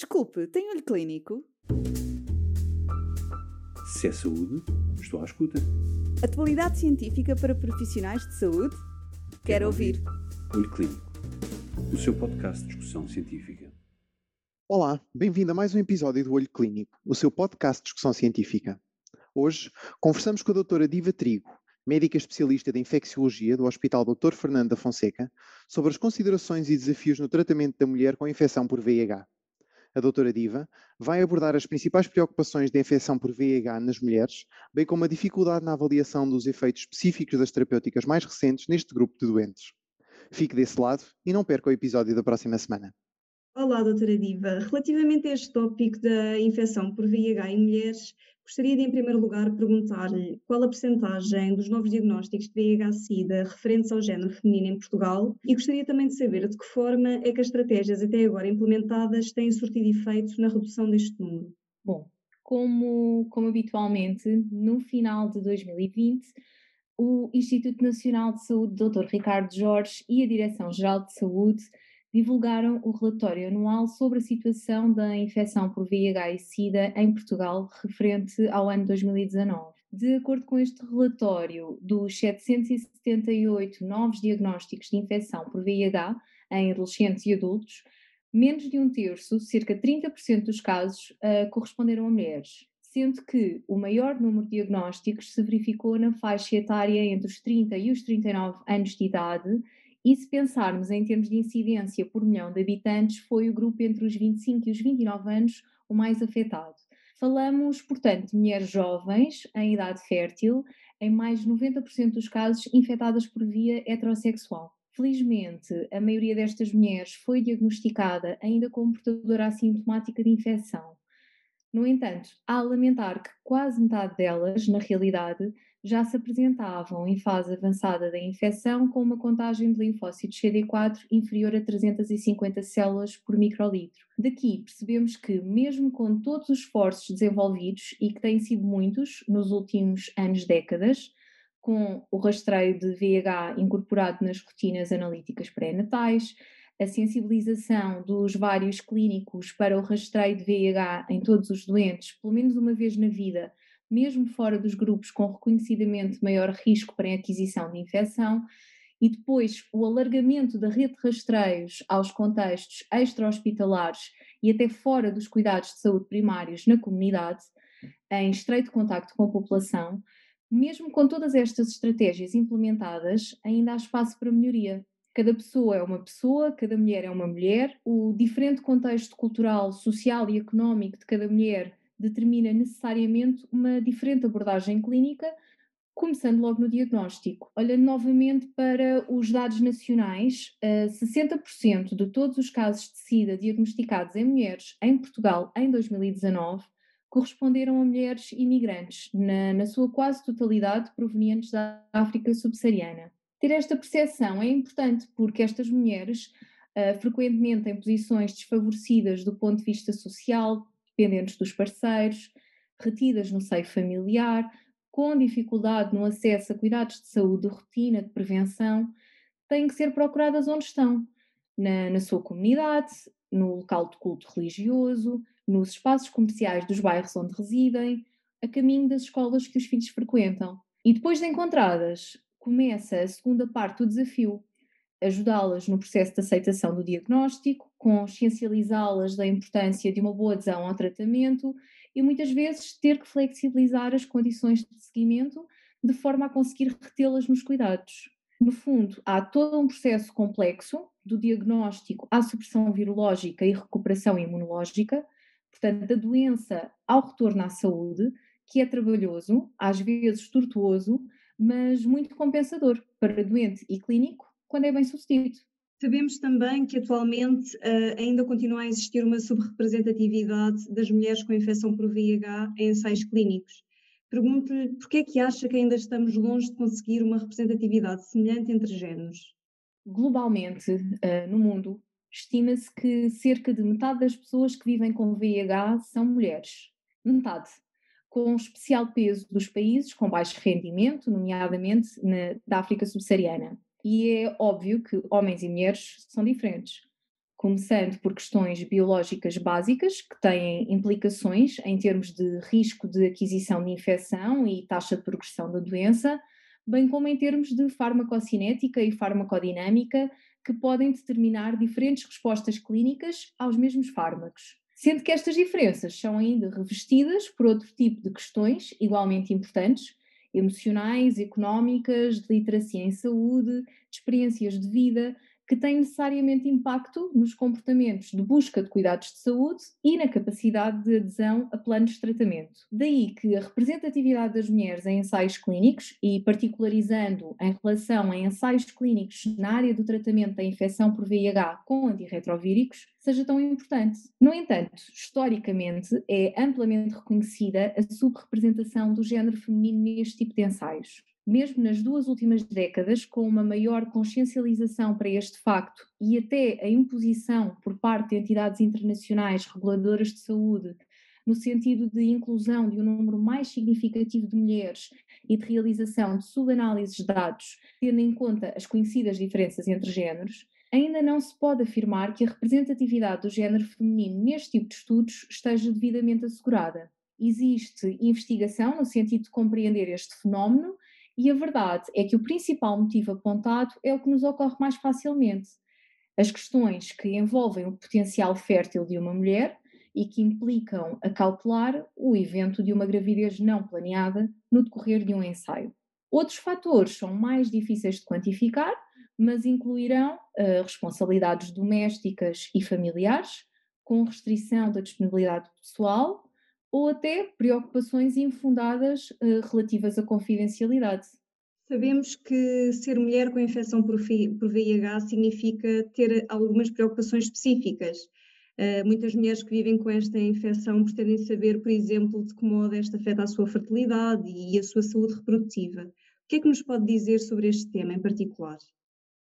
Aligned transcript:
Desculpe, 0.00 0.46
tem 0.46 0.70
olho 0.70 0.82
clínico? 0.82 1.44
Se 3.92 4.08
é 4.08 4.12
saúde, 4.12 4.64
estou 4.98 5.20
à 5.20 5.26
escuta. 5.26 5.58
Atualidade 6.24 6.78
científica 6.78 7.36
para 7.36 7.54
profissionais 7.54 8.26
de 8.26 8.38
saúde? 8.38 8.74
Quero 9.44 9.66
ouvir. 9.66 10.02
Olho 10.54 10.70
Clínico, 10.70 11.12
o 11.92 11.98
seu 11.98 12.18
podcast 12.18 12.62
de 12.62 12.68
discussão 12.68 13.06
científica. 13.06 13.70
Olá, 14.66 14.98
bem-vindo 15.14 15.52
a 15.52 15.54
mais 15.54 15.74
um 15.74 15.78
episódio 15.78 16.24
do 16.24 16.32
Olho 16.32 16.48
Clínico, 16.48 16.98
o 17.04 17.14
seu 17.14 17.30
podcast 17.30 17.82
de 17.82 17.84
discussão 17.84 18.14
científica. 18.14 18.80
Hoje 19.34 19.70
conversamos 20.00 20.40
com 20.40 20.52
a 20.52 20.54
doutora 20.54 20.88
Diva 20.88 21.12
Trigo, 21.12 21.50
médica 21.86 22.16
especialista 22.16 22.72
de 22.72 22.80
infecciologia 22.80 23.54
do 23.54 23.66
Hospital 23.66 24.06
Dr. 24.06 24.32
Fernando 24.32 24.70
da 24.70 24.76
Fonseca, 24.76 25.30
sobre 25.68 25.90
as 25.90 25.98
considerações 25.98 26.70
e 26.70 26.76
desafios 26.78 27.20
no 27.20 27.28
tratamento 27.28 27.76
da 27.78 27.86
mulher 27.86 28.16
com 28.16 28.26
infecção 28.26 28.66
por 28.66 28.80
VIH. 28.80 29.28
A 29.92 30.00
doutora 30.00 30.32
Diva 30.32 30.68
vai 31.00 31.20
abordar 31.20 31.56
as 31.56 31.66
principais 31.66 32.06
preocupações 32.06 32.70
da 32.70 32.78
infecção 32.78 33.18
por 33.18 33.32
VIH 33.32 33.80
nas 33.80 33.98
mulheres, 33.98 34.46
bem 34.72 34.86
como 34.86 35.02
a 35.02 35.08
dificuldade 35.08 35.64
na 35.64 35.72
avaliação 35.72 36.28
dos 36.28 36.46
efeitos 36.46 36.82
específicos 36.82 37.40
das 37.40 37.50
terapêuticas 37.50 38.04
mais 38.04 38.24
recentes 38.24 38.66
neste 38.68 38.94
grupo 38.94 39.18
de 39.18 39.26
doentes. 39.26 39.72
Fique 40.30 40.54
desse 40.54 40.80
lado 40.80 41.02
e 41.26 41.32
não 41.32 41.42
perca 41.42 41.70
o 41.70 41.72
episódio 41.72 42.14
da 42.14 42.22
próxima 42.22 42.56
semana. 42.56 42.94
Olá, 43.52 43.82
doutora 43.82 44.16
Diva. 44.16 44.60
Relativamente 44.60 45.26
a 45.26 45.32
este 45.32 45.52
tópico 45.52 46.00
da 46.00 46.38
infecção 46.38 46.94
por 46.94 47.08
VIH 47.08 47.50
em 47.50 47.58
mulheres, 47.58 48.14
gostaria 48.50 48.76
de, 48.76 48.82
em 48.82 48.90
primeiro 48.90 49.20
lugar, 49.20 49.48
perguntar-lhe 49.54 50.40
qual 50.44 50.64
a 50.64 50.68
percentagem 50.68 51.54
dos 51.54 51.68
novos 51.68 51.88
diagnósticos 51.88 52.48
de 52.48 52.52
VIH-Sida 52.52 53.44
referentes 53.44 53.92
ao 53.92 54.02
género 54.02 54.30
feminino 54.30 54.74
em 54.74 54.76
Portugal 54.76 55.36
e 55.46 55.54
gostaria 55.54 55.84
também 55.84 56.08
de 56.08 56.16
saber 56.16 56.48
de 56.48 56.58
que 56.58 56.64
forma 56.64 57.10
é 57.22 57.30
que 57.32 57.40
as 57.40 57.46
estratégias 57.46 58.02
até 58.02 58.24
agora 58.24 58.48
implementadas 58.48 59.30
têm 59.30 59.52
surtido 59.52 59.88
efeito 59.88 60.40
na 60.40 60.48
redução 60.48 60.90
deste 60.90 61.14
número. 61.20 61.54
Bom, 61.84 62.08
como, 62.42 63.28
como 63.30 63.46
habitualmente, 63.46 64.28
no 64.50 64.80
final 64.80 65.30
de 65.30 65.40
2020, 65.40 66.26
o 66.98 67.30
Instituto 67.32 67.84
Nacional 67.84 68.32
de 68.32 68.44
Saúde, 68.44 68.74
Dr. 68.74 69.04
Ricardo 69.04 69.54
Jorge 69.54 70.04
e 70.08 70.24
a 70.24 70.26
Direção-Geral 70.26 71.06
de 71.06 71.14
Saúde 71.14 71.62
divulgaram 72.12 72.80
o 72.82 72.90
relatório 72.90 73.48
anual 73.48 73.86
sobre 73.86 74.18
a 74.18 74.22
situação 74.22 74.92
da 74.92 75.16
infecção 75.16 75.70
por 75.70 75.88
VIH 75.88 76.32
e 76.32 76.38
SIDA 76.38 76.92
em 76.96 77.12
Portugal 77.12 77.70
referente 77.82 78.48
ao 78.48 78.68
ano 78.68 78.86
2019. 78.86 79.74
De 79.92 80.14
acordo 80.14 80.44
com 80.44 80.58
este 80.58 80.84
relatório, 80.84 81.78
dos 81.80 82.18
778 82.18 83.84
novos 83.84 84.20
diagnósticos 84.20 84.88
de 84.88 84.96
infecção 84.96 85.44
por 85.50 85.64
VIH 85.64 86.16
em 86.50 86.72
adolescentes 86.72 87.26
e 87.26 87.34
adultos, 87.34 87.84
menos 88.32 88.68
de 88.68 88.78
um 88.78 88.88
terço, 88.88 89.40
cerca 89.40 89.74
de 89.74 89.80
30% 89.80 90.44
dos 90.44 90.60
casos, 90.60 91.10
uh, 91.22 91.48
corresponderam 91.50 92.06
a 92.06 92.10
mulheres, 92.10 92.66
sendo 92.80 93.24
que 93.24 93.62
o 93.66 93.76
maior 93.76 94.20
número 94.20 94.44
de 94.44 94.50
diagnósticos 94.50 95.32
se 95.32 95.42
verificou 95.42 95.98
na 95.98 96.12
faixa 96.12 96.56
etária 96.56 97.00
entre 97.04 97.26
os 97.26 97.40
30 97.40 97.76
e 97.76 97.90
os 97.90 98.02
39 98.02 98.58
anos 98.68 98.90
de 98.96 99.04
idade 99.04 99.62
e 100.04 100.16
se 100.16 100.28
pensarmos 100.28 100.90
em 100.90 101.04
termos 101.04 101.28
de 101.28 101.36
incidência 101.36 102.06
por 102.06 102.24
milhão 102.24 102.52
de 102.52 102.60
habitantes, 102.60 103.18
foi 103.18 103.48
o 103.50 103.54
grupo 103.54 103.82
entre 103.82 104.04
os 104.04 104.14
25 104.14 104.68
e 104.68 104.72
os 104.72 104.80
29 104.80 105.30
anos 105.30 105.62
o 105.88 105.94
mais 105.94 106.22
afetado. 106.22 106.74
Falamos, 107.18 107.82
portanto, 107.82 108.30
de 108.30 108.36
mulheres 108.36 108.70
jovens, 108.70 109.46
em 109.54 109.74
idade 109.74 110.00
fértil, 110.08 110.64
em 111.00 111.10
mais 111.10 111.40
de 111.40 111.48
90% 111.48 112.12
dos 112.12 112.28
casos 112.28 112.66
infectadas 112.72 113.26
por 113.26 113.44
via 113.44 113.82
heterossexual. 113.86 114.72
Felizmente, 114.92 115.74
a 115.92 116.00
maioria 116.00 116.34
destas 116.34 116.72
mulheres 116.72 117.14
foi 117.14 117.42
diagnosticada 117.42 118.38
ainda 118.42 118.70
como 118.70 118.92
portadora 118.92 119.46
assintomática 119.46 120.22
de 120.24 120.30
infecção. 120.30 120.96
No 121.72 121.86
entanto, 121.86 122.30
há 122.46 122.54
a 122.54 122.62
lamentar 122.62 123.22
que 123.22 123.30
quase 123.44 123.80
metade 123.80 124.16
delas, 124.16 124.66
na 124.66 124.78
realidade, 124.78 125.54
já 125.82 126.04
se 126.04 126.16
apresentavam 126.16 127.06
em 127.06 127.18
fase 127.18 127.54
avançada 127.54 128.10
da 128.10 128.18
infecção 128.18 128.88
com 128.88 129.00
uma 129.00 129.16
contagem 129.16 129.72
de 129.72 129.78
linfócitos 129.78 130.38
CD4 130.38 130.98
inferior 131.10 131.54
a 131.54 131.60
350 131.60 132.62
células 132.62 133.16
por 133.16 133.38
microlitro. 133.38 134.04
Daqui 134.18 134.58
percebemos 134.58 135.16
que, 135.16 135.40
mesmo 135.40 135.90
com 135.90 136.20
todos 136.20 136.48
os 136.48 136.58
esforços 136.58 137.08
desenvolvidos, 137.10 137.94
e 138.00 138.12
que 138.12 138.20
têm 138.20 138.40
sido 138.40 138.64
muitos 138.64 139.24
nos 139.28 139.52
últimos 139.52 140.12
anos, 140.18 140.44
décadas, 140.44 141.14
com 141.60 142.04
o 142.10 142.18
rastreio 142.18 142.78
de 142.78 142.94
VIH 142.94 143.56
incorporado 143.58 144.24
nas 144.24 144.40
rotinas 144.40 144.90
analíticas 144.90 145.50
pré-natais, 145.50 146.34
a 146.80 146.86
sensibilização 146.86 148.02
dos 148.02 148.34
vários 148.34 148.80
clínicos 148.80 149.52
para 149.52 149.78
o 149.78 149.82
rastreio 149.82 150.34
de 150.34 150.44
VIH 150.44 151.06
em 151.10 151.20
todos 151.20 151.50
os 151.50 151.66
doentes, 151.66 152.12
pelo 152.22 152.32
menos 152.32 152.56
uma 152.56 152.72
vez 152.72 152.96
na 152.96 153.08
vida, 153.08 153.52
mesmo 153.90 154.26
fora 154.26 154.58
dos 154.58 154.74
grupos 154.74 155.10
com 155.10 155.30
reconhecidamente 155.30 156.22
maior 156.22 156.50
risco 156.64 156.96
para 156.96 157.10
a 157.10 157.14
aquisição 157.14 157.70
de 157.70 157.78
infecção, 157.78 158.42
e 158.98 159.10
depois 159.10 159.64
o 159.72 159.84
alargamento 159.84 160.58
da 160.58 160.68
rede 160.68 160.94
de 160.94 161.00
rastreios 161.02 161.82
aos 161.88 162.10
contextos 162.10 162.84
extra-hospitalares 162.90 164.12
e 164.42 164.50
até 164.50 164.68
fora 164.68 165.10
dos 165.10 165.28
cuidados 165.28 165.74
de 165.74 165.80
saúde 165.80 166.06
primários 166.06 166.66
na 166.66 166.78
comunidade, 166.78 167.42
em 168.10 168.30
estreito 168.30 168.72
contacto 168.72 169.14
com 169.14 169.24
a 169.24 169.30
população, 169.30 170.02
mesmo 170.50 170.90
com 170.90 171.06
todas 171.06 171.34
estas 171.34 171.68
estratégias 171.68 172.34
implementadas, 172.34 173.38
ainda 173.44 173.72
há 173.72 173.76
espaço 173.76 174.18
para 174.18 174.32
melhoria. 174.32 174.84
Cada 175.12 175.34
pessoa 175.34 175.76
é 175.76 175.82
uma 175.82 175.98
pessoa, 175.98 176.52
cada 176.52 176.76
mulher 176.76 177.04
é 177.04 177.10
uma 177.10 177.26
mulher, 177.26 177.78
o 177.84 178.14
diferente 178.16 178.62
contexto 178.62 179.16
cultural, 179.16 179.72
social 179.72 180.30
e 180.30 180.38
económico 180.38 180.98
de 180.98 181.04
cada 181.04 181.26
mulher 181.26 181.76
determina 181.98 182.52
necessariamente 182.52 183.46
uma 183.52 183.80
diferente 183.80 184.24
abordagem 184.24 184.80
clínica, 184.80 185.26
começando 185.92 186.40
logo 186.40 186.60
no 186.60 186.68
diagnóstico. 186.68 187.50
Olhando 187.54 187.82
novamente 187.82 188.46
para 188.56 189.04
os 189.08 189.30
dados 189.30 189.60
nacionais, 189.60 190.56
60% 190.62 191.94
de 191.94 192.06
todos 192.06 192.38
os 192.38 192.48
casos 192.48 192.90
de 192.92 192.98
SIDA 192.98 193.36
diagnosticados 193.36 194.14
em 194.16 194.24
mulheres 194.24 194.76
em 194.80 194.96
Portugal 194.96 195.52
em 195.56 195.70
2019 195.70 196.64
corresponderam 197.10 197.82
a 197.82 197.84
mulheres 197.84 198.30
imigrantes, 198.30 199.10
na, 199.12 199.52
na 199.52 199.66
sua 199.66 199.90
quase 199.90 200.24
totalidade 200.24 200.92
provenientes 200.94 201.50
da 201.50 201.84
África 201.92 202.32
subsaariana. 202.32 203.12
Ter 203.40 203.50
esta 203.52 203.74
percepção 203.74 204.42
é 204.42 204.46
importante 204.46 205.08
porque 205.16 205.42
estas 205.42 205.68
mulheres, 205.68 206.32
uh, 206.76 207.00
frequentemente 207.00 207.68
em 207.68 207.74
posições 207.74 208.34
desfavorecidas 208.34 209.24
do 209.24 209.34
ponto 209.34 209.58
de 209.58 209.64
vista 209.64 209.92
social, 209.92 210.66
dependentes 210.96 211.36
dos 211.36 211.50
parceiros, 211.52 212.32
retidas 212.78 213.32
no 213.32 213.40
seio 213.40 213.64
familiar, 213.64 214.50
com 214.90 215.16
dificuldade 215.16 215.94
no 215.94 216.04
acesso 216.04 216.52
a 216.52 216.58
cuidados 216.58 217.00
de 217.00 217.08
saúde 217.08 217.48
de 217.48 217.54
rotina, 217.54 218.02
de 218.02 218.10
prevenção, 218.10 218.92
têm 219.48 219.66
que 219.66 219.74
ser 219.74 219.94
procuradas 219.94 220.46
onde 220.46 220.64
estão, 220.64 221.06
na, 221.56 221.90
na 221.90 222.00
sua 222.00 222.20
comunidade, 222.22 222.92
no 223.32 223.56
local 223.56 223.88
de 223.88 223.96
culto 223.98 224.28
religioso, 224.34 225.22
nos 225.46 225.70
espaços 225.70 226.08
comerciais 226.08 226.66
dos 226.66 226.80
bairros 226.80 227.16
onde 227.16 227.34
residem, 227.34 228.04
a 228.42 228.48
caminho 228.48 228.88
das 228.88 229.02
escolas 229.02 229.46
que 229.46 229.58
os 229.58 229.66
filhos 229.66 229.88
frequentam. 229.88 230.58
E 230.84 230.92
depois 230.92 231.18
de 231.18 231.26
encontradas, 231.26 232.18
começa 232.40 233.00
a 233.00 233.06
segunda 233.06 233.46
parte 233.46 233.78
do 233.78 233.86
desafio, 233.86 234.42
ajudá-las 235.00 235.68
no 235.68 235.78
processo 235.78 236.14
de 236.14 236.20
aceitação 236.20 236.74
do 236.74 236.82
diagnóstico, 236.82 237.70
consciencializá-las 237.78 239.14
da 239.14 239.26
importância 239.26 239.92
de 239.92 240.00
uma 240.00 240.12
boa 240.12 240.32
adesão 240.32 240.66
ao 240.66 240.74
tratamento 240.74 241.54
e 241.94 242.02
muitas 242.02 242.30
vezes 242.30 242.78
ter 242.78 242.98
que 242.98 243.06
flexibilizar 243.06 243.94
as 243.94 244.04
condições 244.04 244.60
de 244.60 244.80
seguimento 244.80 245.46
de 245.82 245.92
forma 245.92 246.26
a 246.26 246.30
conseguir 246.30 246.76
retê-las 246.80 247.28
nos 247.28 247.42
cuidados. 247.42 248.10
No 248.40 248.52
fundo, 248.52 249.00
há 249.04 249.20
todo 249.20 249.60
um 249.60 249.66
processo 249.66 250.12
complexo 250.12 250.88
do 251.04 251.18
diagnóstico 251.18 252.08
à 252.10 252.22
supressão 252.22 252.72
virológica 252.72 253.44
e 253.44 253.52
recuperação 253.52 254.18
imunológica, 254.18 255.04
portanto, 255.50 255.86
da 255.86 255.94
doença 255.94 256.70
ao 256.86 257.06
retorno 257.06 257.42
à 257.42 257.50
saúde, 257.50 258.10
que 258.46 258.60
é 258.60 258.66
trabalhoso, 258.66 259.50
às 259.58 259.80
vezes 259.80 260.28
tortuoso, 260.30 261.00
mas 261.40 261.86
muito 261.86 262.14
compensador 262.14 262.82
para 263.00 263.24
doente 263.24 263.64
e 263.66 263.80
clínico 263.80 264.26
quando 264.46 264.66
é 264.66 264.72
bem 264.72 264.84
sucedido. 264.84 265.38
Sabemos 265.80 266.18
também 266.18 266.66
que 266.66 266.76
atualmente 266.76 267.56
uh, 267.56 267.98
ainda 267.98 268.22
continua 268.22 268.60
a 268.60 268.66
existir 268.66 269.02
uma 269.02 269.18
subrepresentatividade 269.18 270.70
das 270.70 270.90
mulheres 270.90 271.22
com 271.22 271.32
infecção 271.32 271.74
por 271.74 271.88
VIH 271.88 272.52
em 272.58 272.68
ensaios 272.68 273.04
clínicos. 273.04 273.64
Pergunto-lhe 274.10 274.74
por 274.74 274.90
que 274.90 274.98
é 274.98 275.04
que 275.04 275.18
acha 275.18 275.48
que 275.48 275.56
ainda 275.56 275.76
estamos 275.76 276.14
longe 276.14 276.50
de 276.50 276.56
conseguir 276.56 277.02
uma 277.02 277.16
representatividade 277.16 278.04
semelhante 278.06 278.52
entre 278.52 278.66
géneros? 278.66 279.34
Globalmente, 279.86 280.72
uh, 280.72 281.30
no 281.30 281.38
mundo, 281.38 281.80
estima-se 282.12 282.70
que 282.74 283.08
cerca 283.08 283.54
de 283.54 283.62
metade 283.62 284.00
das 284.00 284.14
pessoas 284.14 284.54
que 284.54 284.66
vivem 284.66 284.92
com 284.92 285.14
VIH 285.14 285.78
são 285.78 286.04
mulheres. 286.04 286.70
Metade. 287.02 287.48
Com 288.10 288.36
especial 288.36 288.92
peso 288.92 289.26
dos 289.30 289.46
países 289.46 289.94
com 289.94 290.10
baixo 290.10 290.38
rendimento, 290.42 291.10
nomeadamente 291.10 291.88
na, 292.02 292.36
da 292.46 292.58
África 292.58 292.84
subsaariana. 292.84 293.56
E 293.84 294.10
é 294.10 294.36
óbvio 294.38 294.82
que 294.82 295.00
homens 295.10 295.42
e 295.42 295.48
mulheres 295.48 296.04
são 296.08 296.22
diferentes, 296.22 296.82
começando 297.36 297.98
por 298.00 298.14
questões 298.14 298.62
biológicas 298.64 299.38
básicas, 299.38 300.02
que 300.02 300.20
têm 300.20 300.70
implicações 300.70 301.58
em 301.64 301.78
termos 301.78 302.12
de 302.12 302.40
risco 302.50 302.86
de 302.86 303.06
aquisição 303.06 303.64
de 303.64 303.70
infecção 303.70 304.46
e 304.46 304.66
taxa 304.66 304.96
de 304.96 305.02
progressão 305.02 305.50
da 305.50 305.60
doença, 305.60 306.20
bem 306.66 306.86
como 306.88 307.08
em 307.08 307.16
termos 307.16 307.48
de 307.48 307.70
farmacocinética 307.70 308.82
e 308.82 308.92
farmacodinâmica, 308.92 310.10
que 310.44 310.52
podem 310.52 310.92
determinar 310.92 311.56
diferentes 311.56 312.04
respostas 312.04 312.58
clínicas 312.58 313.32
aos 313.38 313.56
mesmos 313.56 313.88
fármacos. 313.88 314.59
Sendo 314.80 315.02
que 315.02 315.12
estas 315.12 315.34
diferenças 315.34 315.94
são 316.00 316.16
ainda 316.16 316.48
revestidas 316.48 317.28
por 317.28 317.44
outro 317.44 317.68
tipo 317.76 318.00
de 318.00 318.08
questões 318.08 318.72
igualmente 318.80 319.30
importantes, 319.30 319.94
emocionais, 320.32 321.18
económicas, 321.18 322.18
de 322.18 322.34
literacia 322.34 322.82
em 322.82 322.90
saúde, 322.90 323.60
de 323.60 323.68
experiências 323.92 324.58
de 324.58 324.66
vida, 324.66 325.14
que 325.50 325.56
têm 325.56 325.78
necessariamente 325.78 326.48
impacto 326.48 327.10
nos 327.12 327.34
comportamentos 327.34 328.12
de 328.12 328.22
busca 328.22 328.62
de 328.62 328.68
cuidados 328.68 329.08
de 329.08 329.18
saúde 329.18 329.64
e 329.82 329.96
na 329.96 330.06
capacidade 330.06 330.84
de 330.84 330.98
adesão 330.98 331.48
a 331.50 331.58
planos 331.58 331.94
de 331.94 332.00
tratamento. 332.00 332.60
Daí 332.70 333.12
que 333.16 333.34
a 333.34 333.40
representatividade 333.40 334.34
das 334.34 334.48
mulheres 334.48 334.86
em 334.86 335.00
ensaios 335.00 335.36
clínicos, 335.36 335.98
e 336.00 336.20
particularizando 336.20 337.34
em 337.40 337.58
relação 337.60 338.12
a 338.12 338.16
ensaios 338.16 338.64
clínicos 338.66 339.24
na 339.36 339.54
área 339.54 339.74
do 339.74 339.82
tratamento 339.82 340.36
da 340.36 340.44
infecção 340.44 340.94
por 340.94 341.08
VIH 341.08 341.62
com 341.66 341.88
antirretrovíricos, 341.88 342.86
seja 343.00 343.24
tão 343.24 343.40
importante. 343.40 343.98
No 344.20 344.32
entanto, 344.32 344.80
historicamente, 344.94 346.00
é 346.08 346.32
amplamente 346.40 346.94
reconhecida 346.94 347.74
a 347.76 347.92
subrepresentação 347.92 348.94
do 348.94 349.02
género 349.02 349.36
feminino 349.36 349.82
neste 349.82 350.18
tipo 350.18 350.32
de 350.32 350.42
ensaios 350.42 351.02
mesmo 351.30 351.62
nas 351.62 351.80
duas 351.80 352.08
últimas 352.08 352.42
décadas, 352.42 353.04
com 353.04 353.22
uma 353.22 353.44
maior 353.44 353.86
consciencialização 353.86 354.98
para 354.98 355.08
este 355.08 355.38
facto 355.38 355.86
e 356.00 356.18
até 356.18 356.58
a 356.60 356.68
imposição 356.68 357.56
por 357.62 357.78
parte 357.78 358.10
de 358.10 358.16
entidades 358.16 358.60
internacionais 358.60 359.46
reguladoras 359.46 360.08
de 360.08 360.18
saúde, 360.18 360.74
no 361.24 361.36
sentido 361.36 361.88
de 361.88 362.02
inclusão 362.02 362.68
de 362.68 362.80
um 362.80 362.82
número 362.82 363.16
mais 363.16 363.46
significativo 363.48 364.26
de 364.26 364.34
mulheres 364.34 364.90
e 365.28 365.36
de 365.36 365.46
realização 365.46 366.18
de 366.18 366.26
subanálises 366.26 366.96
de 366.96 367.06
dados, 367.06 367.60
tendo 367.80 368.00
em 368.00 368.12
conta 368.12 368.52
as 368.56 368.66
conhecidas 368.66 369.16
diferenças 369.16 369.68
entre 369.68 369.88
géneros, 369.88 370.48
ainda 370.72 371.00
não 371.00 371.20
se 371.20 371.38
pode 371.38 371.62
afirmar 371.62 372.12
que 372.12 372.24
a 372.24 372.28
representatividade 372.28 373.22
do 373.22 373.30
género 373.30 373.64
feminino 373.64 374.20
neste 374.24 374.52
tipo 374.52 374.68
de 374.68 374.74
estudos 374.74 375.26
esteja 375.30 375.70
devidamente 375.70 376.24
assegurada. 376.24 376.90
Existe 377.20 377.96
investigação 378.00 378.78
no 378.78 378.84
sentido 378.84 379.24
de 379.24 379.30
compreender 379.30 379.88
este 379.88 380.16
fenómeno 380.16 380.74
e 381.16 381.30
a 381.30 381.34
verdade 381.34 381.84
é 381.94 382.04
que 382.04 382.16
o 382.16 382.22
principal 382.22 382.80
motivo 382.80 383.12
apontado 383.12 383.74
é 383.84 383.92
o 383.92 384.00
que 384.00 384.08
nos 384.08 384.22
ocorre 384.22 384.56
mais 384.58 384.76
facilmente. 384.76 385.48
As 386.16 386.30
questões 386.30 386.92
que 386.92 387.16
envolvem 387.16 387.66
o 387.66 387.76
potencial 387.76 388.34
fértil 388.34 388.84
de 388.84 388.98
uma 388.98 389.12
mulher 389.14 389.58
e 389.94 390.04
que 390.04 390.22
implicam 390.22 390.98
a 391.02 391.10
calcular 391.10 391.84
o 391.96 392.16
evento 392.16 392.62
de 392.62 392.72
uma 392.72 392.86
gravidez 392.86 393.40
não 393.40 393.62
planeada 393.62 394.32
no 394.50 394.62
decorrer 394.62 395.04
de 395.04 395.14
um 395.14 395.22
ensaio. 395.22 395.74
Outros 396.10 396.38
fatores 396.38 396.96
são 396.96 397.12
mais 397.12 397.50
difíceis 397.50 397.96
de 397.96 398.04
quantificar, 398.04 398.74
mas 399.16 399.44
incluirão 399.44 400.14
uh, 400.14 400.62
responsabilidades 400.62 401.50
domésticas 401.50 402.50
e 402.54 402.62
familiares, 402.62 403.44
com 403.84 404.04
restrição 404.04 404.70
da 404.70 404.80
disponibilidade 404.80 405.50
pessoal, 405.60 406.29
ou 406.72 406.88
até 406.88 407.24
preocupações 407.36 408.16
infundadas 408.16 409.10
uh, 409.10 409.40
relativas 409.50 409.98
à 409.98 410.02
confidencialidade. 410.02 411.06
Sabemos 411.68 412.16
que 412.16 412.72
ser 412.72 412.98
mulher 412.98 413.30
com 413.30 413.38
infecção 413.38 413.82
por, 413.82 414.00
VIH 414.00 415.00
significa 415.00 415.84
ter 415.94 416.26
algumas 416.28 416.68
preocupações 416.70 417.24
específicas. 417.24 417.98
Uh, 418.58 418.84
muitas 418.84 419.14
mulheres 419.14 419.42
que 419.42 419.50
vivem 419.50 419.78
com 419.78 419.88
esta 419.88 420.18
infecção 420.18 420.84
pretendem 420.84 421.18
saber, 421.18 421.62
por 421.62 421.70
exemplo, 421.70 422.24
de 422.24 422.34
que 422.34 422.44
modo 422.44 422.74
esta 422.74 422.96
afeta 422.96 423.22
a 423.22 423.26
sua 423.26 423.46
fertilidade 423.46 424.30
e 424.30 424.58
a 424.58 424.62
sua 424.62 424.82
saúde 424.82 425.14
reprodutiva. 425.14 425.82
O 425.82 425.92
que 426.28 426.36
é 426.36 426.40
que 426.40 426.48
nos 426.48 426.62
pode 426.62 426.86
dizer 426.86 427.18
sobre 427.18 427.48
este 427.48 427.70
tema 427.70 427.94
em 427.94 428.00
particular? 428.00 428.58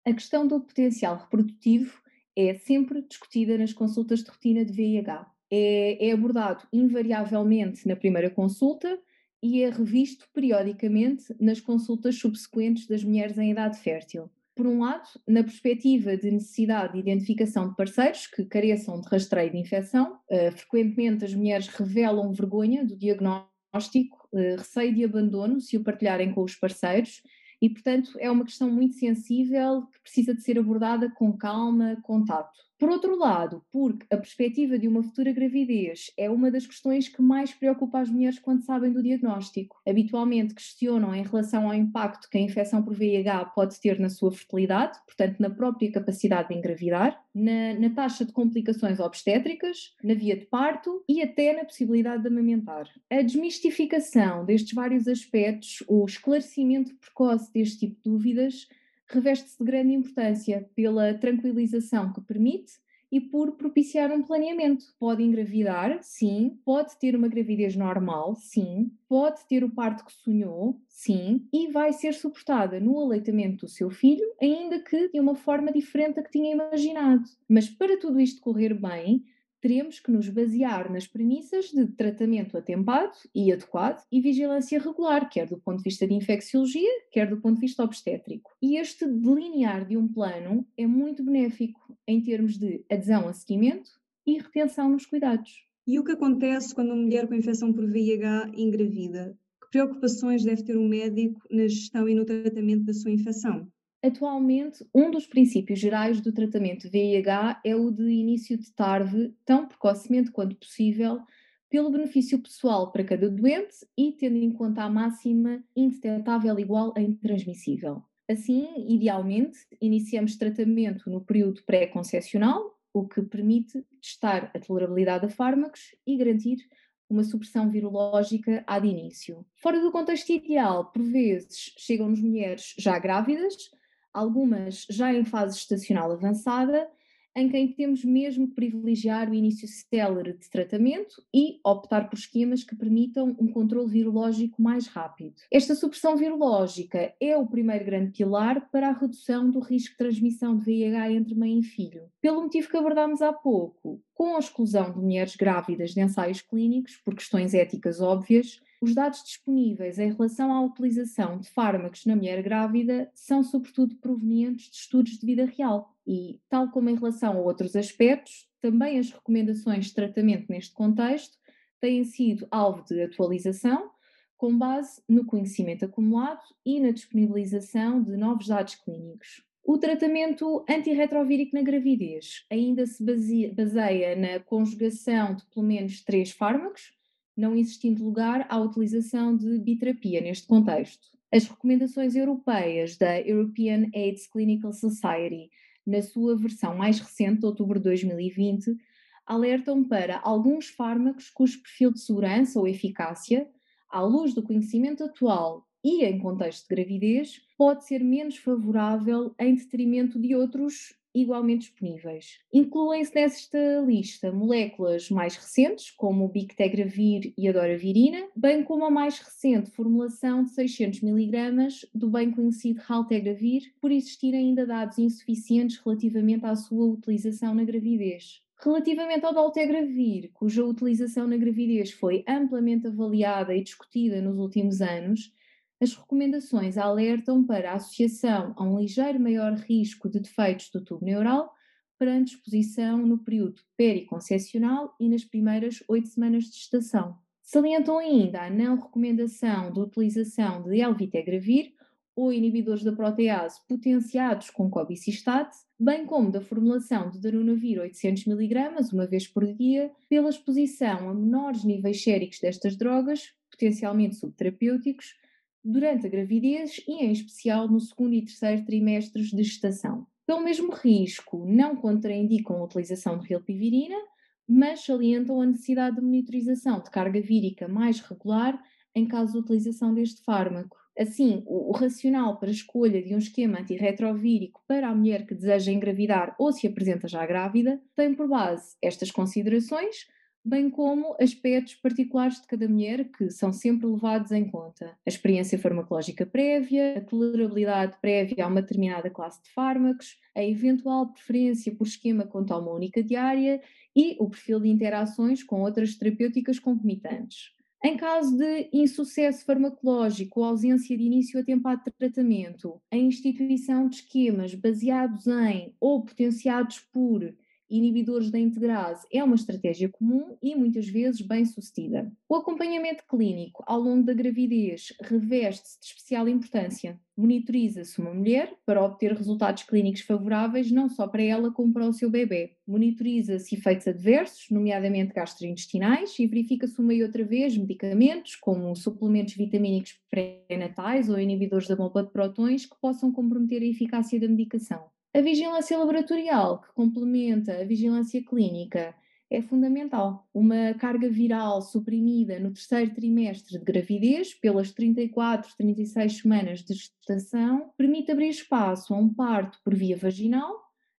A 0.06 0.14
questão 0.14 0.48
do 0.48 0.62
potencial 0.62 1.18
reprodutivo 1.18 2.00
é 2.36 2.54
sempre 2.56 3.02
discutida 3.02 3.58
nas 3.58 3.74
consultas 3.74 4.24
de 4.24 4.30
rotina 4.30 4.64
de 4.64 4.72
VIH 4.72 5.35
é, 5.52 6.10
é 6.10 6.12
abordado 6.12 6.68
invariavelmente 6.72 7.88
na 7.88 7.96
primeira 7.96 8.30
consulta 8.30 9.00
e 9.42 9.62
é 9.62 9.70
revisto 9.70 10.28
periodicamente 10.34 11.36
nas 11.40 11.60
consultas 11.60 12.16
subsequentes 12.16 12.88
das 12.88 13.04
mulheres 13.04 13.38
em 13.38 13.52
idade 13.52 13.78
fértil. 13.80 14.30
Por 14.56 14.66
um 14.66 14.80
lado, 14.80 15.08
na 15.28 15.44
perspectiva 15.44 16.16
de 16.16 16.32
necessidade 16.32 16.94
de 16.94 17.00
identificação 17.00 17.70
de 17.70 17.76
parceiros 17.76 18.26
que 18.26 18.46
careçam 18.46 19.02
de 19.02 19.08
rastreio 19.08 19.52
de 19.52 19.58
infecção, 19.58 20.18
uh, 20.32 20.52
frequentemente 20.52 21.26
as 21.26 21.34
mulheres 21.34 21.68
revelam 21.68 22.32
vergonha 22.32 22.86
do 22.86 22.96
diagnóstico, 22.96 24.28
uh, 24.32 24.56
receio 24.58 24.96
de 24.96 25.04
abandono 25.04 25.60
se 25.60 25.76
o 25.76 25.84
partilharem 25.84 26.34
com 26.34 26.42
os 26.42 26.56
parceiros 26.56 27.22
e, 27.62 27.70
portanto, 27.70 28.12
é 28.18 28.32
uma 28.32 28.46
questão 28.46 28.70
muito 28.70 28.96
sensível 28.96 29.84
que 29.92 30.02
precisa 30.02 30.34
de 30.34 30.42
ser 30.42 30.58
abordada 30.58 31.12
com 31.12 31.36
calma, 31.38 31.98
contato. 32.02 32.58
Por 32.78 32.90
outro 32.90 33.18
lado, 33.18 33.64
porque 33.72 34.06
a 34.12 34.18
perspectiva 34.18 34.78
de 34.78 34.86
uma 34.86 35.02
futura 35.02 35.32
gravidez 35.32 36.12
é 36.18 36.30
uma 36.30 36.52
das 36.52 36.68
questões 36.68 37.08
que 37.08 37.22
mais 37.22 37.54
preocupa 37.54 38.00
as 38.00 38.10
mulheres 38.10 38.38
quando 38.38 38.66
sabem 38.66 38.92
do 38.92 39.02
diagnóstico. 39.02 39.78
Habitualmente 39.88 40.54
questionam 40.54 41.16
em 41.16 41.24
relação 41.24 41.68
ao 41.68 41.74
impacto 41.74 42.30
que 42.30 42.38
a 42.38 42.42
infecção 42.42 42.84
por 42.84 42.94
VIH 42.94 43.46
pode 43.56 43.80
ter 43.80 43.98
na 43.98 44.10
sua 44.10 44.30
fertilidade, 44.30 45.00
portanto, 45.06 45.40
na 45.40 45.50
própria 45.50 45.90
capacidade 45.90 46.50
de 46.50 46.56
engravidar, 46.56 47.18
na, 47.34 47.74
na 47.80 47.90
taxa 47.92 48.26
de 48.26 48.34
complicações 48.34 49.00
obstétricas, 49.00 49.96
na 50.04 50.14
via 50.14 50.36
de 50.36 50.46
parto 50.46 51.02
e 51.08 51.22
até 51.22 51.56
na 51.56 51.64
possibilidade 51.64 52.24
de 52.24 52.28
amamentar. 52.28 52.90
A 53.10 53.22
desmistificação 53.22 54.44
destes 54.44 54.74
vários 54.74 55.08
aspectos, 55.08 55.82
o 55.88 56.04
esclarecimento 56.04 56.94
precoce 56.96 57.52
deste 57.54 57.80
tipo 57.80 57.96
de 57.96 58.02
dúvidas, 58.10 58.68
reveste-se 59.08 59.58
de 59.58 59.66
grande 59.66 59.94
importância 59.94 60.70
pela 60.76 61.14
tranquilização 61.14 62.12
que 62.12 62.22
permite 62.22 62.74
e 63.12 63.20
por 63.22 63.54
propiciar 63.54 64.12
um 64.12 64.22
planeamento. 64.22 64.86
Pode 65.00 65.24
engravidar, 65.24 66.00
sim, 66.02 66.60
pode 66.66 66.98
ter 67.00 67.16
uma 67.16 67.28
gravidez 67.28 67.76
normal, 67.76 68.36
sim, 68.36 68.92
pode 69.08 69.46
ter 69.48 69.64
o 69.64 69.70
parto 69.70 70.04
que 70.06 70.12
sonhou, 70.12 70.82
sim, 70.88 71.48
e 71.54 71.72
vai 71.72 71.94
ser 71.94 72.14
suportada 72.14 72.80
no 72.80 73.00
aleitamento 73.00 73.66
do 73.66 73.72
seu 73.72 73.90
filho, 73.90 74.26
ainda 74.42 74.80
que 74.80 75.10
de 75.10 75.20
uma 75.20 75.36
forma 75.36 75.72
diferente 75.72 76.16
da 76.16 76.24
que 76.24 76.32
tinha 76.32 76.52
imaginado. 76.52 77.24
Mas 77.48 77.70
para 77.70 77.98
tudo 77.98 78.20
isto 78.20 78.42
correr 78.42 78.74
bem, 78.74 79.24
teremos 79.66 80.00
que 80.00 80.12
nos 80.12 80.30
basear 80.30 80.92
nas 80.92 81.08
premissas 81.08 81.72
de 81.72 81.88
tratamento 81.88 82.56
atempado 82.56 83.18
e 83.34 83.52
adequado 83.52 84.06
e 84.12 84.22
vigilância 84.22 84.80
regular, 84.80 85.28
quer 85.28 85.48
do 85.48 85.58
ponto 85.58 85.80
de 85.80 85.86
vista 85.86 86.06
de 86.06 86.14
infecciologia, 86.14 86.88
quer 87.12 87.28
do 87.28 87.42
ponto 87.42 87.56
de 87.56 87.62
vista 87.62 87.84
obstétrico. 87.84 88.52
E 88.62 88.78
este 88.78 89.08
delinear 89.08 89.84
de 89.84 89.98
um 89.98 90.08
plano 90.08 90.68
é 90.78 90.86
muito 90.86 91.24
benéfico 91.24 91.98
em 92.08 92.22
termos 92.22 92.60
de 92.60 92.86
adesão 92.92 93.28
a 93.28 93.34
seguimento 93.34 93.90
e 94.24 94.38
retenção 94.38 94.88
nos 94.88 95.08
cuidados. 95.08 95.66
E 95.88 95.98
o 95.98 96.04
que 96.04 96.12
acontece 96.12 96.76
quando 96.76 96.90
uma 96.90 97.02
mulher 97.02 97.28
com 97.28 97.34
infecção 97.34 97.74
por 97.74 97.88
VIH 97.90 98.52
engravida? 98.56 99.36
Que 99.64 99.72
preocupações 99.72 100.44
deve 100.44 100.62
ter 100.62 100.78
um 100.78 100.88
médico 100.88 101.42
na 101.50 101.68
gestão 101.68 102.08
e 102.08 102.14
no 102.14 102.24
tratamento 102.24 102.84
da 102.84 102.94
sua 102.94 103.10
infecção? 103.10 103.68
Atualmente, 104.06 104.86
um 104.94 105.10
dos 105.10 105.26
princípios 105.26 105.80
gerais 105.80 106.22
do 106.22 106.32
tratamento 106.32 106.88
VIH 106.88 107.60
é 107.66 107.76
o 107.76 107.90
de 107.90 108.04
início 108.04 108.56
de 108.56 108.72
TARV 108.72 109.34
tão 109.44 109.68
precocemente 109.68 110.30
quanto 110.30 110.56
possível, 110.56 111.22
pelo 111.72 111.90
benefício 111.90 112.38
pessoal 112.40 112.92
para 112.92 113.04
cada 113.04 113.28
doente 113.28 113.76
e 113.98 114.12
tendo 114.12 114.38
em 114.38 114.52
conta 114.52 114.84
a 114.84 114.90
máxima 114.92 115.64
indetetável 115.76 116.60
igual 116.60 116.94
a 116.96 117.02
intransmissível. 117.02 118.04
Assim, 118.30 118.68
idealmente, 118.88 119.58
iniciamos 119.82 120.38
tratamento 120.38 121.10
no 121.10 121.22
período 121.22 121.64
pré-concepcional, 121.66 122.78
o 122.94 123.08
que 123.08 123.24
permite 123.24 123.84
testar 124.00 124.52
a 124.54 124.60
tolerabilidade 124.60 125.26
a 125.26 125.30
fármacos 125.30 125.96
e 126.06 126.16
garantir 126.16 126.58
uma 127.10 127.24
supressão 127.24 127.72
virológica 127.72 128.64
há 128.68 128.78
de 128.78 128.88
início. 128.88 129.44
Fora 129.56 129.82
do 129.82 129.92
contexto 129.92 130.30
ideal, 130.30 130.92
por 130.92 131.02
vezes 131.02 131.74
chegam-nos 131.76 132.22
mulheres 132.22 132.76
já 132.78 133.00
grávidas, 133.00 133.56
algumas 134.16 134.88
já 134.90 135.14
em 135.14 135.26
fase 135.26 135.58
estacional 135.58 136.12
avançada, 136.12 136.90
em 137.36 137.50
quem 137.50 137.68
temos 137.68 138.06
mesmo 138.06 138.48
que 138.48 138.56
privilegiar 138.56 139.30
o 139.30 139.34
início 139.34 139.68
célere 139.68 140.34
de 140.34 140.50
tratamento 140.50 141.22
e 141.34 141.60
optar 141.66 142.10
por 142.10 142.18
esquemas 142.18 142.64
que 142.64 142.76
permitam 142.76 143.36
um 143.38 143.48
controle 143.48 143.92
virológico 143.92 144.62
mais 144.62 144.88
rápido. 144.88 145.36
Esta 145.52 145.76
supressão 145.76 146.16
virológica 146.16 147.14
é 147.20 147.36
o 147.36 147.46
primeiro 147.46 147.84
grande 147.84 148.12
pilar 148.12 148.70
para 148.72 148.88
a 148.88 148.94
redução 148.94 149.52
do 149.52 149.60
risco 149.60 149.92
de 149.92 149.98
transmissão 149.98 150.58
de 150.58 150.64
VIH 150.64 151.12
entre 151.12 151.36
mãe 151.36 151.60
e 151.60 151.64
filho. 151.64 152.04
Pelo 152.22 152.42
motivo 152.42 152.70
que 152.70 152.78
abordámos 152.78 153.22
há 153.22 153.34
pouco, 153.34 154.02
com 154.14 154.38
a 154.38 154.40
exclusão 154.40 154.94
de 154.94 155.00
mulheres 155.00 155.36
grávidas 155.36 155.92
de 155.92 156.00
ensaios 156.00 156.42
clínicos, 156.42 156.96
por 157.04 157.16
questões 157.16 157.54
éticas 157.54 158.00
óbvias, 158.00 158.62
os 158.86 158.94
dados 158.94 159.24
disponíveis 159.24 159.98
em 159.98 160.12
relação 160.12 160.54
à 160.54 160.62
utilização 160.62 161.40
de 161.40 161.50
fármacos 161.50 162.06
na 162.06 162.16
mulher 162.16 162.44
grávida 162.44 163.10
são, 163.16 163.42
sobretudo, 163.44 163.96
provenientes 163.96 164.70
de 164.70 164.78
estudos 164.78 165.18
de 165.18 165.26
vida 165.26 165.46
real 165.46 165.98
e, 166.06 166.40
tal 166.48 166.70
como 166.70 166.88
em 166.88 166.96
relação 166.96 167.34
a 167.34 167.42
outros 167.42 167.76
aspectos, 167.76 168.48
também 168.62 169.00
as 169.00 169.10
recomendações 169.10 169.88
de 169.88 169.96
tratamento 169.96 170.46
neste 170.50 170.72
contexto 170.72 171.36
têm 171.82 172.04
sido 172.04 172.48
alvo 172.52 172.86
de 172.86 173.02
atualização 173.02 173.90
com 174.38 174.56
base 174.56 175.02
no 175.10 175.26
conhecimento 175.26 175.86
acumulado 175.86 176.44
e 176.64 176.80
na 176.80 176.92
disponibilização 176.92 178.04
de 178.04 178.16
novos 178.16 178.48
dados 178.48 178.76
clínicos. 178.76 179.44
O 179.64 179.80
tratamento 179.80 180.64
antirretrovírico 180.70 181.56
na 181.56 181.64
gravidez 181.64 182.46
ainda 182.52 182.86
se 182.86 183.04
baseia 183.04 184.16
na 184.16 184.40
conjugação 184.40 185.34
de 185.34 185.44
pelo 185.48 185.66
menos 185.66 186.04
três 186.04 186.30
fármacos, 186.30 186.94
não 187.36 187.56
existindo 187.56 188.04
lugar 188.04 188.46
à 188.50 188.60
utilização 188.60 189.36
de 189.36 189.60
biterapia 189.60 190.22
neste 190.22 190.48
contexto. 190.48 191.08
As 191.32 191.48
recomendações 191.48 192.16
europeias 192.16 192.98
da 192.98 193.20
European 193.20 193.90
AIDS 193.94 194.28
Clinical 194.28 194.72
Society, 194.72 195.50
na 195.86 196.02
sua 196.02 196.38
versão 196.38 196.76
mais 196.78 197.00
recente, 197.00 197.42
de 197.42 197.46
outubro 197.46 197.80
de 197.80 197.84
2020, 197.84 198.78
alertam 199.26 199.84
para 199.84 200.20
alguns 200.24 200.68
fármacos 200.68 201.30
cujo 201.30 201.62
perfil 201.62 201.92
de 201.92 202.00
segurança 202.00 202.60
ou 202.60 202.68
eficácia, 202.68 203.50
à 203.90 204.02
luz 204.02 204.34
do 204.34 204.44
conhecimento 204.44 205.04
atual 205.04 205.68
e 205.84 206.04
em 206.04 206.20
contexto 206.20 206.68
de 206.68 206.76
gravidez, 206.76 207.42
pode 207.58 207.86
ser 207.86 208.04
menos 208.04 208.38
favorável 208.38 209.36
em 209.40 209.56
detrimento 209.56 210.20
de 210.20 210.36
outros 210.36 210.96
igualmente 211.16 211.70
disponíveis. 211.70 212.40
Incluem-se 212.54 213.16
nesta 213.16 213.84
lista 213.88 214.32
moléculas 214.32 215.10
mais 215.10 215.36
recentes, 215.36 215.90
como 215.92 216.26
o 216.26 216.30
Bictegravir 216.30 217.34
e 217.38 217.48
a 217.48 217.54
Doravirina, 217.54 218.28
bem 218.36 218.64
como 218.64 218.86
a 218.86 218.92
mais 218.92 219.18
recente 219.20 219.72
formulação 219.72 220.44
de 220.44 220.52
600 220.52 221.02
mg 221.02 221.88
do 221.94 222.10
bem 222.10 222.30
conhecido 222.30 222.82
Raltegravir, 222.82 223.74
por 223.80 223.92
existirem 223.92 224.50
ainda 224.50 224.66
dados 224.66 225.00
insuficientes 225.00 225.78
relativamente 225.78 226.46
à 226.46 226.56
sua 226.56 226.86
utilização 226.86 227.56
na 227.56 227.64
gravidez. 227.64 228.44
Relativamente 228.58 229.26
ao 229.26 229.34
Daltegravir, 229.34 230.32
cuja 230.34 230.64
utilização 230.64 231.28
na 231.28 231.38
gravidez 231.38 231.92
foi 231.92 232.24
amplamente 232.28 232.88
avaliada 232.88 233.54
e 233.54 233.62
discutida 233.62 234.22
nos 234.22 234.38
últimos 234.38 234.82
anos, 234.82 235.34
as 235.82 235.94
recomendações 235.94 236.78
alertam 236.78 237.46
para 237.46 237.72
a 237.72 237.76
associação 237.76 238.54
a 238.56 238.64
um 238.64 238.80
ligeiro 238.80 239.20
maior 239.20 239.54
risco 239.54 240.10
de 240.10 240.20
defeitos 240.20 240.70
do 240.70 240.84
tubo 240.84 241.06
neural 241.06 241.54
perante 241.98 242.36
exposição 242.36 242.98
no 242.98 243.18
período 243.18 243.62
periconcepcional 243.78 244.96
e 245.00 245.10
nas 245.10 245.24
primeiras 245.24 245.84
oito 245.88 246.08
semanas 246.08 246.46
de 246.46 246.58
gestação. 246.58 247.18
Salientam 247.42 248.00
ainda 248.00 248.42
a 248.42 248.50
não 248.50 248.76
recomendação 248.76 249.72
de 249.72 249.80
utilização 249.80 250.64
de 250.64 250.80
elvitegravir 250.80 251.74
ou 252.16 252.32
inibidores 252.32 252.84
da 252.84 252.94
protease 252.94 253.60
potenciados 253.68 254.50
com 254.50 254.70
cobicistate, 254.70 255.58
bem 255.78 256.06
como 256.06 256.32
da 256.32 256.40
formulação 256.40 257.10
de 257.10 257.20
darunavir 257.20 257.80
800 257.80 258.26
mg 258.26 258.94
uma 258.94 259.06
vez 259.06 259.28
por 259.28 259.46
dia, 259.46 259.92
pela 260.10 260.30
exposição 260.30 261.10
a 261.10 261.14
menores 261.14 261.66
níveis 261.66 262.02
séricos 262.02 262.40
destas 262.40 262.78
drogas, 262.78 263.34
potencialmente 263.52 264.16
subterapêuticos, 264.16 265.14
durante 265.66 266.06
a 266.06 266.10
gravidez 266.10 266.80
e, 266.88 267.04
em 267.04 267.12
especial, 267.12 267.68
no 267.68 267.80
segundo 267.80 268.14
e 268.14 268.24
terceiro 268.24 268.64
trimestres 268.64 269.30
de 269.30 269.44
gestação. 269.44 270.06
Pelo 270.26 270.44
mesmo 270.44 270.72
risco, 270.72 271.46
não 271.46 271.76
contraindicam 271.76 272.58
a 272.58 272.64
utilização 272.64 273.18
de 273.18 273.28
rilpivirina, 273.28 273.98
mas 274.48 274.86
salientam 274.86 275.42
a 275.42 275.46
necessidade 275.46 275.96
de 275.96 276.02
monitorização 276.02 276.80
de 276.80 276.90
carga 276.92 277.20
vírica 277.20 277.68
mais 277.68 278.00
regular 278.00 278.62
em 278.96 279.08
caso 279.08 279.34
de 279.34 279.40
utilização 279.40 279.94
deste 279.94 280.24
fármaco. 280.24 280.78
Assim, 280.98 281.44
o, 281.46 281.74
racional 281.74 282.40
para 282.40 282.48
a 282.48 282.54
escolha 282.54 283.04
de 283.04 283.14
um 283.14 283.18
esquema 283.18 283.60
antirretrovírico 283.60 284.64
para 284.66 284.88
a 284.88 284.96
mulher 284.96 285.26
que 285.26 285.36
deseja 285.36 285.72
engravidar 285.72 286.34
ou 286.40 286.54
se 286.54 286.66
apresenta 286.66 287.06
já 287.06 287.26
grávida 287.26 287.82
tem 287.96 288.16
por 288.16 288.30
base 288.30 288.78
estas 288.82 289.12
considerações, 289.12 290.08
bem 290.46 290.70
como 290.70 291.16
aspectos 291.20 291.74
particulares 291.76 292.40
de 292.40 292.48
cada 292.48 292.68
mulher 292.70 293.06
que 293.06 293.30
são 293.32 293.52
sempre 293.52 293.88
levados 293.88 294.32
em 294.32 294.46
conta. 294.46 294.96
A 295.06 295.10
experiência 295.10 295.58
farmacológica 295.58 296.26
prévia, 296.26 296.98
a 296.98 297.02
tolerabilidade 297.02 297.98
prévia 298.00 298.46
a 298.46 298.48
uma 298.48 298.62
determinada 298.62 299.10
classe 299.10 299.42
de 299.42 299.50
fármacos, 299.50 300.20
a 300.36 300.44
eventual 300.44 301.12
preferência 301.12 301.74
por 301.74 301.88
esquema 301.88 302.26
com 302.26 302.46
toma 302.46 302.72
única 302.72 303.02
diária 303.02 303.60
e 303.96 304.16
o 304.20 304.30
perfil 304.30 304.60
de 304.60 304.70
interações 304.70 305.42
com 305.42 305.62
outras 305.62 305.96
terapêuticas 305.96 306.60
concomitantes. 306.60 307.56
Em 307.84 307.98
caso 307.98 308.36
de 308.36 308.70
insucesso 308.74 309.46
farmacológico 309.46 310.40
ou 310.40 310.46
ausência 310.46 310.98
de 310.98 311.04
início 311.04 311.40
atempado 311.40 311.84
de 311.84 311.92
tratamento, 311.92 312.82
a 312.92 312.98
instituição 312.98 313.88
de 313.88 313.98
esquemas 313.98 314.56
baseados 314.56 315.28
em 315.28 315.76
ou 315.80 316.04
potenciados 316.04 316.80
por 316.80 317.32
inibidores 317.70 318.32
da 318.32 318.40
integrase 318.40 319.06
é 319.12 319.24
uma 319.24 319.36
estratégia 319.36 319.90
comum 319.90 320.38
e 320.42 320.56
muitas 320.56 320.88
vezes 320.88 321.22
bem 321.22 321.46
sucedida. 321.46 322.12
O 322.28 322.36
acompanhamento 322.36 323.04
clínico 323.10 323.64
ao 323.66 323.80
longo 323.80 324.04
da 324.04 324.14
gravidez 324.14 324.94
reveste-se 325.02 325.80
de 325.80 325.86
especial 325.88 326.28
importância. 326.28 327.00
Monitoriza-se 327.18 328.00
uma 328.00 328.14
mulher 328.14 328.54
para 328.66 328.84
obter 328.84 329.14
resultados 329.14 329.64
clínicos 329.64 330.02
favoráveis 330.02 330.70
não 330.70 330.90
só 330.90 331.08
para 331.08 331.24
ela 331.24 331.52
como 331.52 331.72
para 331.72 331.88
o 331.88 331.94
seu 331.94 332.10
bebê. 332.10 332.58
Monitoriza-se 332.68 333.56
efeitos 333.56 333.88
adversos, 333.88 334.48
nomeadamente 334.52 335.14
gastrointestinais, 335.14 336.18
e 336.20 336.28
verifica-se 336.28 336.80
uma 336.82 336.94
e 336.94 337.04
outra 337.04 337.24
vez 337.24 337.58
medicamentos, 337.58 338.36
como 338.36 338.76
suplementos 338.76 339.36
vitamínicos 339.36 339.98
pré-natais 340.10 341.10
ou 341.10 341.18
inibidores 341.18 341.68
da 341.68 341.76
bomba 341.76 342.04
de 342.04 342.12
prótons, 342.12 342.66
que 342.66 342.76
possam 342.82 343.12
comprometer 343.12 343.62
a 343.62 343.66
eficácia 343.66 344.20
da 344.20 344.28
medicação. 344.28 344.95
A 345.16 345.22
vigilância 345.22 345.78
laboratorial, 345.78 346.60
que 346.60 346.74
complementa 346.74 347.62
a 347.62 347.64
vigilância 347.64 348.22
clínica, 348.22 348.94
é 349.32 349.42
fundamental. 349.42 350.28
Uma 350.34 350.74
carga 350.74 351.08
viral 351.08 351.62
suprimida 351.62 352.38
no 352.38 352.52
terceiro 352.52 352.94
trimestre 352.94 353.58
de 353.58 353.64
gravidez, 353.64 354.34
pelas 354.34 354.74
34, 354.74 355.56
36 355.56 356.18
semanas 356.18 356.60
de 356.66 356.74
gestação, 356.74 357.72
permite 357.78 358.12
abrir 358.12 358.28
espaço 358.28 358.94
a 358.94 358.98
um 358.98 359.08
parto 359.08 359.58
por 359.64 359.74
via 359.74 359.96
vaginal, 359.96 360.54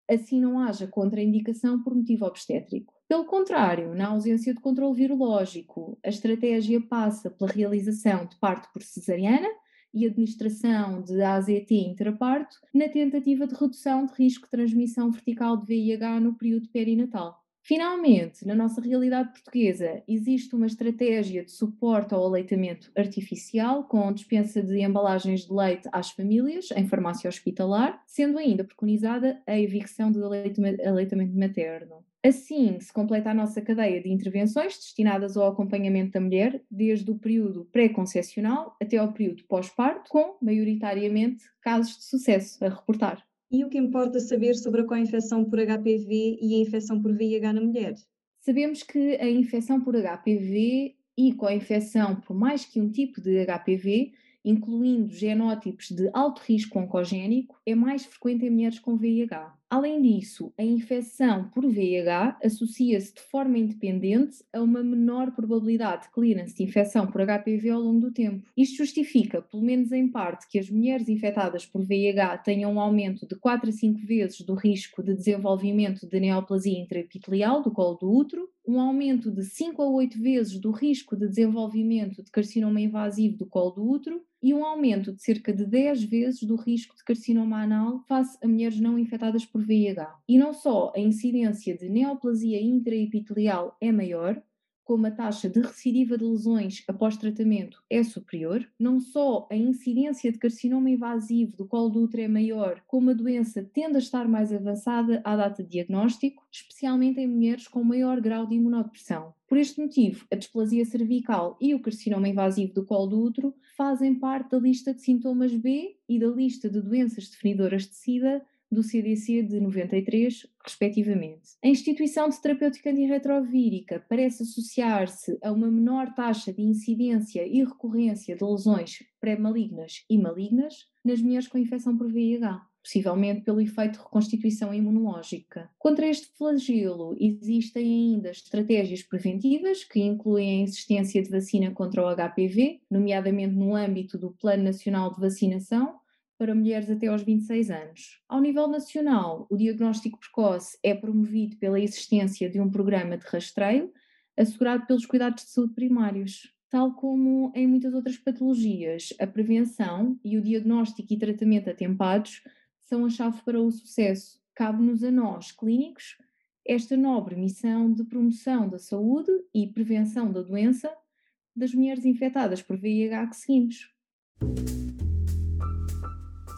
assim 0.10 0.40
não 0.40 0.60
haja 0.60 0.88
contraindicação 0.88 1.84
por 1.84 1.94
motivo 1.94 2.26
obstétrico. 2.26 2.94
Pelo 3.10 3.26
contrário, 3.26 3.94
na 3.94 4.08
ausência 4.08 4.54
de 4.54 4.62
controle 4.62 4.96
virológico, 4.96 6.00
a 6.02 6.08
estratégia 6.08 6.80
passa 6.80 7.30
pela 7.30 7.52
realização 7.52 8.26
de 8.26 8.38
parto 8.38 8.72
por 8.72 8.82
cesariana, 8.82 9.50
e 9.96 10.06
administração 10.06 11.02
de 11.02 11.22
AZT 11.22 11.72
intraparto 11.72 12.58
na 12.74 12.90
tentativa 12.90 13.48
de 13.48 13.56
redução 13.56 14.06
de 14.06 14.14
risco 14.14 14.44
de 14.44 14.52
transmissão 14.52 15.10
vertical 15.10 15.56
de 15.56 15.66
VIH 15.66 16.20
no 16.20 16.36
período 16.36 16.68
perinatal. 16.68 17.46
Finalmente, 17.68 18.46
na 18.46 18.54
nossa 18.54 18.80
realidade 18.80 19.32
portuguesa, 19.32 20.04
existe 20.08 20.56
uma 20.56 20.68
estratégia 20.68 21.44
de 21.44 21.52
suporte 21.52 22.14
ao 22.14 22.24
aleitamento 22.24 22.92
artificial, 22.96 23.86
com 23.86 24.14
dispensa 24.14 24.62
de 24.62 24.82
embalagens 24.82 25.48
de 25.48 25.52
leite 25.52 25.90
às 25.92 26.12
famílias 26.12 26.70
em 26.76 26.88
farmácia 26.88 27.28
hospitalar, 27.28 28.04
sendo 28.06 28.38
ainda 28.38 28.64
preconizada 28.64 29.42
a 29.48 29.58
evicção 29.60 30.12
do 30.12 30.24
aleitamento 30.24 31.36
materno. 31.36 32.06
Assim, 32.26 32.80
se 32.80 32.92
completa 32.92 33.30
a 33.30 33.36
nossa 33.36 33.62
cadeia 33.62 34.02
de 34.02 34.12
intervenções 34.12 34.76
destinadas 34.78 35.38
ao 35.38 35.48
acompanhamento 35.48 36.14
da 36.14 36.20
mulher, 36.20 36.60
desde 36.72 37.12
o 37.12 37.20
período 37.20 37.66
pré-concepcional 37.66 38.76
até 38.82 38.98
ao 38.98 39.14
período 39.14 39.44
pós-parto, 39.44 40.10
com, 40.10 40.36
maioritariamente, 40.42 41.44
casos 41.62 41.98
de 41.98 42.06
sucesso 42.06 42.66
a 42.66 42.70
reportar. 42.70 43.24
E 43.52 43.64
o 43.64 43.70
que 43.70 43.78
importa 43.78 44.20
saber 44.20 44.56
sobre 44.56 44.82
a 44.82 44.86
co-infecção 44.86 45.46
por 45.46 45.60
HPV 45.60 46.40
e 46.42 46.56
a 46.56 46.62
infecção 46.64 47.00
por 47.00 47.16
VIH 47.16 47.54
na 47.54 47.62
mulher? 47.62 47.94
Sabemos 48.42 48.82
que 48.82 49.18
a 49.18 49.30
infecção 49.30 49.80
por 49.80 49.94
HPV 49.94 50.96
e 51.16 51.34
co-infecção 51.36 52.16
por 52.22 52.36
mais 52.36 52.66
que 52.66 52.82
um 52.82 52.92
tipo 52.92 53.22
de 53.22 53.46
HPV 53.46 54.14
incluindo 54.46 55.12
genótipos 55.12 55.90
de 55.90 56.08
alto 56.14 56.40
risco 56.44 56.78
oncogénico, 56.78 57.60
é 57.66 57.74
mais 57.74 58.06
frequente 58.06 58.46
em 58.46 58.52
mulheres 58.52 58.78
com 58.78 58.96
VIH. 58.96 59.52
Além 59.68 60.00
disso, 60.00 60.54
a 60.58 60.64
infecção 60.64 61.50
por 61.50 61.68
VIH 61.68 62.38
associa-se 62.44 63.16
de 63.16 63.22
forma 63.22 63.58
independente 63.58 64.44
a 64.54 64.62
uma 64.62 64.84
menor 64.84 65.32
probabilidade 65.32 66.04
de 66.04 66.12
clearance 66.12 66.56
de 66.56 66.64
infecção 66.64 67.08
por 67.08 67.22
HPV 67.22 67.72
ao 67.72 67.82
longo 67.82 68.02
do 68.02 68.12
tempo. 68.14 68.48
Isto 68.56 68.78
justifica, 68.78 69.42
pelo 69.42 69.64
menos 69.64 69.92
em 69.92 70.08
parte, 70.08 70.48
que 70.48 70.60
as 70.60 70.70
mulheres 70.70 71.10
infectadas 71.10 71.66
por 71.66 71.84
VIH 71.84 72.38
tenham 72.40 72.74
um 72.74 72.80
aumento 72.80 73.28
de 73.28 73.36
4 73.36 73.70
a 73.70 73.74
5 73.74 74.06
vezes 74.06 74.42
do 74.42 74.54
risco 74.54 75.02
de 75.02 75.16
desenvolvimento 75.16 76.08
de 76.08 76.20
neoplasia 76.20 76.80
intraepitelial 76.80 77.64
do 77.64 77.72
colo 77.72 77.96
do 77.96 78.12
útero, 78.12 78.48
um 78.68 78.80
aumento 78.80 79.32
de 79.32 79.44
5 79.44 79.82
a 79.82 79.90
8 79.90 80.22
vezes 80.22 80.60
do 80.60 80.72
risco 80.72 81.16
de 81.16 81.28
desenvolvimento 81.28 82.24
de 82.24 82.32
carcinoma 82.32 82.82
invasivo 82.82 83.38
do 83.38 83.46
colo 83.46 83.72
do 83.72 83.88
útero 83.88 84.22
e 84.42 84.54
um 84.54 84.64
aumento 84.64 85.12
de 85.12 85.24
cerca 85.24 85.52
de 85.52 85.66
10 85.66 86.04
vezes 86.04 86.44
do 86.44 86.56
risco 86.56 86.96
de 86.96 87.04
carcinoma 87.04 87.64
anal 87.64 88.04
face 88.08 88.38
a 88.44 88.48
mulheres 88.48 88.80
não 88.80 88.98
infectadas 88.98 89.46
por 89.46 89.55
VIH. 89.60 90.16
E 90.28 90.38
não 90.38 90.54
só 90.54 90.92
a 90.96 91.00
incidência 91.00 91.78
de 91.78 91.90
neoplasia 91.90 92.62
intraepitelial 92.62 93.76
é 93.80 93.92
maior, 93.92 94.42
como 94.86 95.08
a 95.08 95.12
taxa 95.12 95.50
de 95.50 95.60
recidiva 95.60 96.16
de 96.16 96.24
lesões 96.24 96.84
após 96.88 97.18
tratamento 97.18 97.84
é 97.90 98.04
superior, 98.04 98.66
não 98.80 99.00
só 99.00 99.48
a 99.52 99.56
incidência 99.56 100.32
de 100.32 100.38
carcinoma 100.38 100.92
invasivo 100.92 101.58
do 101.58 101.66
colo 101.66 101.90
do 101.90 102.04
útero 102.04 102.22
é 102.22 102.28
maior, 102.28 102.84
como 102.86 103.10
a 103.10 103.14
doença 103.14 103.68
tende 103.74 103.96
a 103.96 104.00
estar 104.00 104.28
mais 104.28 104.54
avançada 104.54 105.22
à 105.26 105.36
data 105.36 105.64
de 105.64 105.70
diagnóstico, 105.70 106.46
especialmente 106.52 107.20
em 107.20 107.28
mulheres 107.28 107.68
com 107.68 107.84
maior 107.84 108.22
grau 108.22 108.46
de 108.46 108.56
imunodepressão. 108.56 109.34
Por 109.48 109.58
este 109.58 109.82
motivo, 109.82 110.28
a 110.32 110.36
displasia 110.36 110.86
cervical 110.86 111.58
e 111.60 111.74
o 111.74 111.82
carcinoma 111.82 112.30
invasivo 112.30 112.74
do 112.74 112.86
colo 112.86 113.08
do 113.08 113.24
útero 113.24 113.56
fazem 113.76 114.14
parte 114.14 114.52
da 114.52 114.60
lista 114.60 114.94
de 114.94 115.02
sintomas 115.02 115.54
B 115.56 115.98
e 116.08 116.20
da 116.20 116.28
lista 116.28 116.70
de 116.70 116.80
doenças 116.80 117.28
definidoras 117.28 117.88
de 117.88 117.96
SIDA 117.96 118.46
do 118.72 118.84
CDC 118.84 119.44
de 119.44 119.60
93, 119.60 120.48
respectivamente. 120.64 121.52
A 121.64 121.68
instituição 121.68 122.30
de 122.30 122.42
terapêutica 122.42 122.90
antirretrovírica 122.90 124.04
parece 124.10 124.44
associar-se 124.44 125.38
a 125.44 125.52
uma 125.52 125.70
menor 125.70 126.14
taxa 126.14 126.52
de 126.52 126.62
incidência 126.62 127.46
e 127.46 127.64
recorrência 127.64 128.36
de 128.36 128.44
lesões 128.44 129.04
pré-malignas 129.20 130.04
e 130.10 130.18
malignas 130.18 130.88
nas 131.04 131.22
mulheres 131.22 131.48
com 131.48 131.58
infecção 131.58 131.98
por 131.98 132.12
VIH 132.12 132.62
possivelmente 132.86 133.42
pelo 133.42 133.60
efeito 133.60 133.94
de 133.94 133.98
reconstituição 133.98 134.72
imunológica. 134.72 135.68
Contra 135.80 136.08
este 136.08 136.28
flagelo, 136.38 137.18
existem 137.20 137.84
ainda 137.84 138.30
estratégias 138.30 139.02
preventivas 139.02 139.84
que 139.84 140.00
incluem 140.00 140.62
a 140.62 140.64
existência 140.64 141.24
de 141.24 141.32
vacina 141.32 141.72
contra 141.72 142.04
o 142.04 142.16
HPV, 142.16 142.82
nomeadamente 142.90 143.56
no 143.56 143.76
âmbito 143.76 144.20
do 144.20 144.32
Plano 144.40 144.64
Nacional 144.64 145.12
de 145.12 145.20
Vacinação, 145.20 145.96
para 146.38 146.56
mulheres 146.56 146.90
até 146.90 147.08
aos 147.08 147.22
26 147.24 147.70
anos. 147.70 148.22
Ao 148.28 148.42
nível 148.42 148.68
nacional, 148.68 149.48
o 149.50 149.58
diagnóstico 149.58 150.20
precoce 150.20 150.78
é 150.84 150.94
promovido 150.94 151.56
pela 151.58 151.80
existência 151.80 152.50
de 152.50 152.60
um 152.60 152.70
programa 152.70 153.18
de 153.18 153.26
rastreio 153.26 153.92
assegurado 154.38 154.86
pelos 154.86 155.06
cuidados 155.06 155.44
de 155.44 155.50
saúde 155.50 155.74
primários. 155.74 156.54
Tal 156.70 156.94
como 156.94 157.52
em 157.56 157.68
muitas 157.68 157.94
outras 157.94 158.18
patologias, 158.18 159.14
a 159.20 159.26
prevenção 159.26 160.20
e 160.24 160.38
o 160.38 160.42
diagnóstico 160.42 161.14
e 161.14 161.18
tratamento 161.18 161.70
atempados 161.70 162.44
são 162.82 163.06
a 163.06 163.10
chave 163.10 163.42
para 163.44 163.62
o 163.62 163.72
sucesso. 163.72 164.42
Cabe-nos 164.54 165.04
a 165.04 165.12
nós, 165.12 165.52
clínicos, 165.52 166.18
esta 166.66 166.98
nobre 166.98 167.36
missão 167.36 167.94
de 167.94 168.04
promoção 168.04 168.68
da 168.68 168.80
saúde 168.80 169.32
e 169.54 169.68
prevenção 169.68 170.32
da 170.32 170.42
doença 170.42 170.92
das 171.56 171.74
mulheres 171.74 172.04
infectadas 172.04 172.62
por 172.62 172.78
VIH 172.78 173.28
que 173.28 173.36
seguimos. 173.36 174.85